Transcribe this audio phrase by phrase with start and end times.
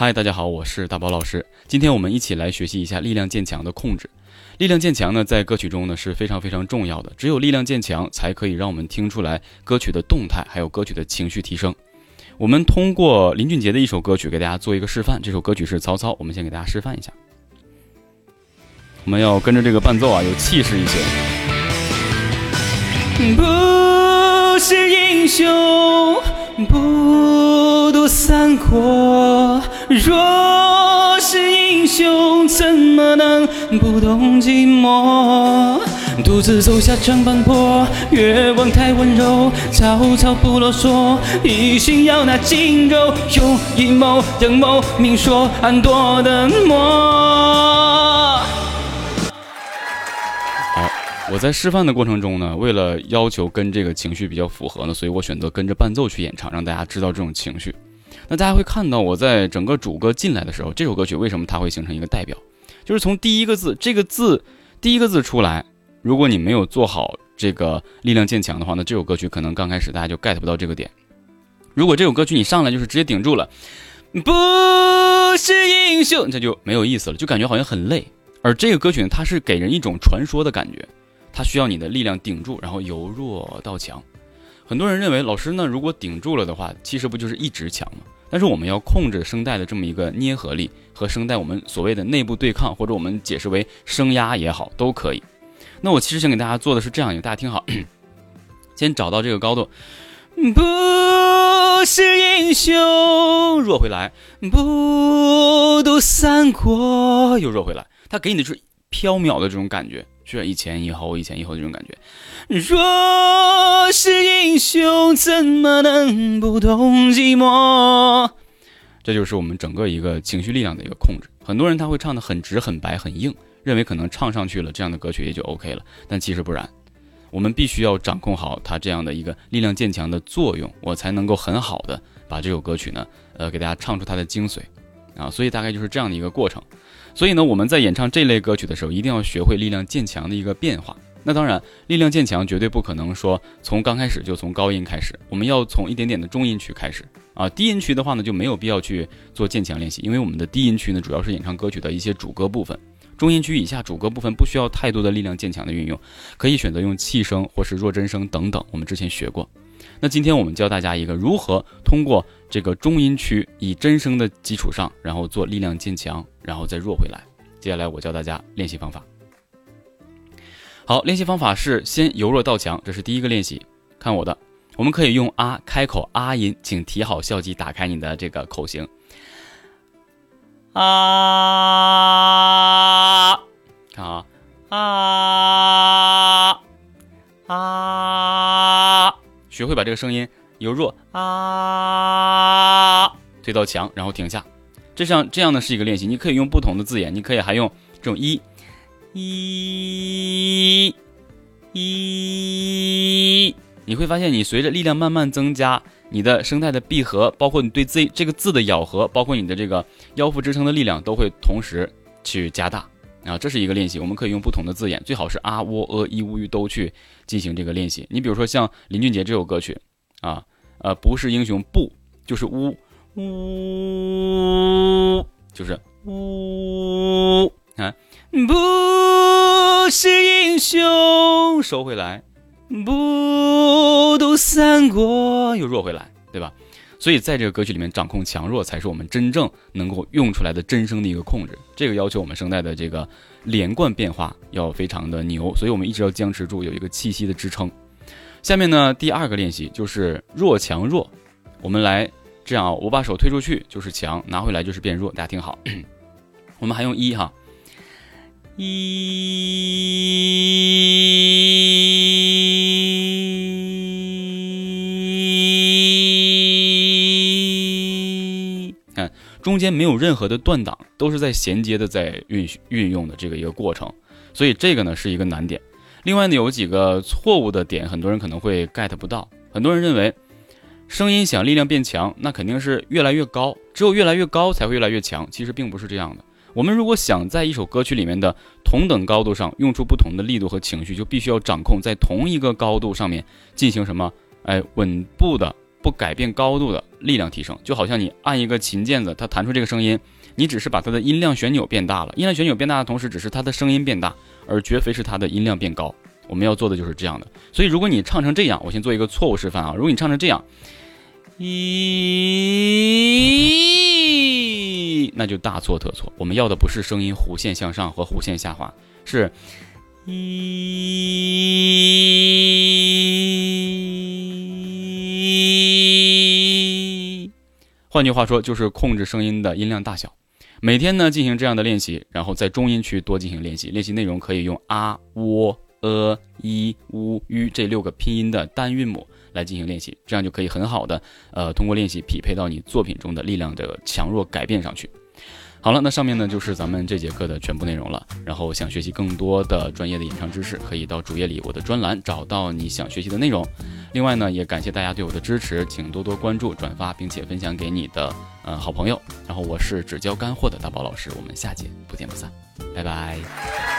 [0.00, 1.44] 嗨，大家好，我是大宝老师。
[1.66, 4.08] 今天我们一起来学习一下力量渐强的控制。
[4.58, 7.10] 力量渐强呢，在歌曲中呢是非常非常重要的。
[7.16, 11.74] 只有力量渐强，才可以让我们听出来歌曲的动态，还有歌曲的情绪提升。
[12.36, 15.20] 我们通过林俊杰的一首歌曲给大家做一个示范。
[15.20, 17.12] 这首歌曲是曹操，我们先给大家示范一下。
[19.04, 21.00] 我们要跟着这个伴奏啊，有气势一些。
[23.34, 26.22] 不是英雄，
[26.68, 29.07] 不读三国。
[30.04, 33.46] 若是英雄，怎么能
[33.78, 35.80] 不懂寂寞？
[36.24, 48.36] 独自走下长坂坡，月光太温柔，曹操不啰嗦，一心要拿荆州，用阴谋阳谋，明说暗夺的魔。
[50.74, 50.90] 好，
[51.32, 57.74] 我在示范的过程中呢，为了要求跟这个情绪比较符合呢，所以我选择跟着伴奏去演唱，让大家知道这种情绪。
[58.28, 62.36] 那大家会看到，我在整个主歌进来的时候，这首歌曲为什么它会形成一个代表？
[62.84, 64.42] 就是从第一个字，这个字
[64.80, 65.64] 第一个字出来，
[66.02, 70.90] 如果你没有做好这个力量渐强的话，那这首歌曲可能刚开始大家就 get 不到这个点。
[71.74, 73.48] 如果这首歌曲你上来就是直接顶住了，
[74.24, 78.06] 不是英雄，这就没有意思了，就感觉好像很累。
[78.42, 80.86] 而这个歌曲呢，它是给人一种传说的感觉，
[81.32, 84.02] 它需要你的力量顶住，然后由弱到强。
[84.68, 88.00] 很多人认为，老师呢，如果顶住了的话，其实不就是一直强吗？
[88.28, 95.22] 但是我们要控制声带的这么一个捏合力和声带，我们所谓的内部对抗，或者我们解释为声压也好，都可以。
[95.80, 97.64] 那我其实想给大家做的是这样一个，大家听好，
[98.76, 99.70] 先找到这个高度，
[100.54, 100.62] 不
[101.86, 102.74] 是英雄，
[103.62, 104.12] 弱回来，
[104.52, 108.60] 不读三国，又弱回来，他给你的是
[108.90, 111.96] 飘渺的这种感觉，是一前一后，一前一后这种感觉。
[112.48, 113.90] 若
[114.70, 118.30] 就，怎么能不懂寂寞？
[119.02, 121.26] 这就是我们整个一个情绪力量的一个控制。
[121.42, 126.68] 很多人他会唱的很直、很白、很硬，认为可能唱上去了这样的歌曲也就 OK 了，但其实不然。
[127.30, 131.98] 我们必须要掌控好它这样的一个力量渐强的作用，我才能够很好的
[132.28, 133.06] 把这首歌曲呢，
[133.38, 134.58] 呃，给大家唱出它的精髓
[135.16, 135.30] 啊。
[135.30, 136.62] 所以大概就是这样的一个过程。
[137.14, 140.94] 所以呢，我们在演唱这类歌曲的时候，一定要学会力量渐强的一个变化。
[141.28, 147.46] 那当然，力量渐强绝对不可能说从刚开始就从高音开始，我们要从一点点的中音区开始啊。
[147.50, 152.78] 低音区的话呢，就没有必要去做渐强练习，因为我们的低音区呢，主要是演唱歌曲的一些主歌部分。
[153.18, 156.00] 中音区以下主歌部分不需要太多的力量渐强的运用，
[156.38, 158.64] 可以选择用气声或是弱真声等等。
[158.70, 159.46] 我们之前学过。
[160.00, 167.20] 那今天我们教大家一个如何通过这个中音区以真声的基础上，然后做力量渐强，然后再弱回来。
[167.60, 169.04] 接下来我教大家练习方法。
[170.88, 173.60] 好，练习方法是先由弱到强，这是第一个练习。
[173.98, 174.34] 看我的，
[174.74, 178.88] 我们可以用啊开口啊音，请提好笑肌，打开你的这个口型。
[180.72, 180.88] 啊，
[183.94, 184.24] 看啊
[184.70, 186.58] 啊
[187.48, 189.14] 啊，
[189.50, 190.26] 学会把这个声音
[190.56, 191.22] 由弱啊
[193.42, 194.42] 推到强，然后停下。
[194.94, 197.70] 这像这样的是一个练习，你可以用不同的字眼，你可以还用
[198.00, 198.40] 这种一
[199.12, 200.94] 一
[201.72, 203.54] 一，
[203.84, 205.82] 你会发现你随着力量慢慢增加。
[206.10, 211.86] 你的声带的闭合，包括你对这这个字的咬合，包括你的这个腰腹支撑的力量，都会同时
[212.24, 212.88] 去加大
[213.26, 213.36] 啊。
[213.36, 216.90] 这是一个练习，我们可以用不同的字眼，最好是啊、喔、呃、一、乌、鱼都去
[217.26, 218.06] 进行这个练习。
[218.08, 219.78] 你比如说像林俊杰这首歌曲
[220.22, 220.42] 啊，
[220.78, 221.92] 呃，不是英雄，不
[222.24, 222.74] 就是呜
[223.16, 223.22] 呜，
[225.52, 227.94] 就是呜啊，
[228.30, 232.22] 不是英雄，收回来。
[232.84, 236.52] 不读三国又弱回来，对吧？
[236.98, 241.56] 所以在这个歌曲里面，掌控强弱才是我们真正能够用出来的真声的一个控制。
[241.74, 243.08] 这个要求我们声带的这个
[243.44, 247.70] 连贯变化要非常的牛，所以我们一直要僵持住，有一个气息的支撑。
[248.42, 251.10] 下面呢，第二个练习就是弱强弱。
[251.62, 252.10] 我们来
[252.44, 255.10] 这样，我把手推出去就是强，拿回来就是变弱。
[255.12, 255.58] 大家听好，
[256.58, 257.32] 我们还用一哈
[258.58, 258.98] 一。
[269.40, 273.90] 中间没有任何的断档，都是在衔接的，在运运用的这个一个过程，
[274.34, 275.58] 所以这个呢是一个难点。
[276.02, 279.26] 另外呢有几个错误的点，很多人可能会 get 不到。
[279.50, 280.12] 很多人认为
[280.86, 285.26] 声音响，力量变强，那肯定是越来越高，只有越来越高才会越来越强。
[285.30, 286.24] 其实并不是这样的。
[286.54, 288.34] 我们如果想在一首歌曲里面的
[288.64, 293.24] 同等高度上用出不同的力度和情绪，就必须要掌控在同一个高度上面
[293.54, 294.12] 进行什么？
[294.44, 296.82] 哎，稳步的，不改变高度的。
[297.00, 297.56] 力量提升。
[297.62, 299.96] 就好像你按一个琴键子，它弹出这个声音，
[300.34, 304.12] 你只是把它的音量旋钮变大了，音量旋钮变大的同时，只是它的声音变大，
[304.48, 305.94] 而绝非是它的音量变高。
[306.26, 307.26] 我们要做的就是这样的。
[307.52, 309.74] 所以如果你唱成这样，我先做一个错误示范啊。
[309.76, 310.44] 如果你唱成这样，
[311.38, 311.46] 一
[315.14, 316.12] 那就大错特错。
[316.16, 318.72] 我们要的不是声音弧线向上和弧线下滑，
[319.04, 319.30] 是
[320.06, 320.78] 一。
[327.90, 330.14] 换句话说，就是控制声音的音量大小。
[330.60, 333.70] 每天呢进行这样的练习，然后在中音区多进行练习。
[333.70, 339.06] 练习内容可以用啊、喔、呃、一、乌、吁这六个拼音的单韵母。
[339.32, 341.00] 来进行练习，这样就可以很好的，
[341.32, 344.88] 呃，通过练习匹配到你作品中的力量的强弱改变上去。
[345.60, 348.06] 好了，那上面呢就是咱们这节课的全部内容了。
[348.24, 353.44] 然后想学习更多的专业的演唱知识，可以到主页里我的专栏找到你想学习的内容。
[353.92, 358.14] 另外呢，也感谢大家对我的支持，请多多关注、转发，并且分享给你的
[358.44, 359.02] 呃好朋友。
[359.26, 362.30] 然后我是只教干货的大宝老师，我们下节不见不散，
[362.72, 363.77] 拜拜。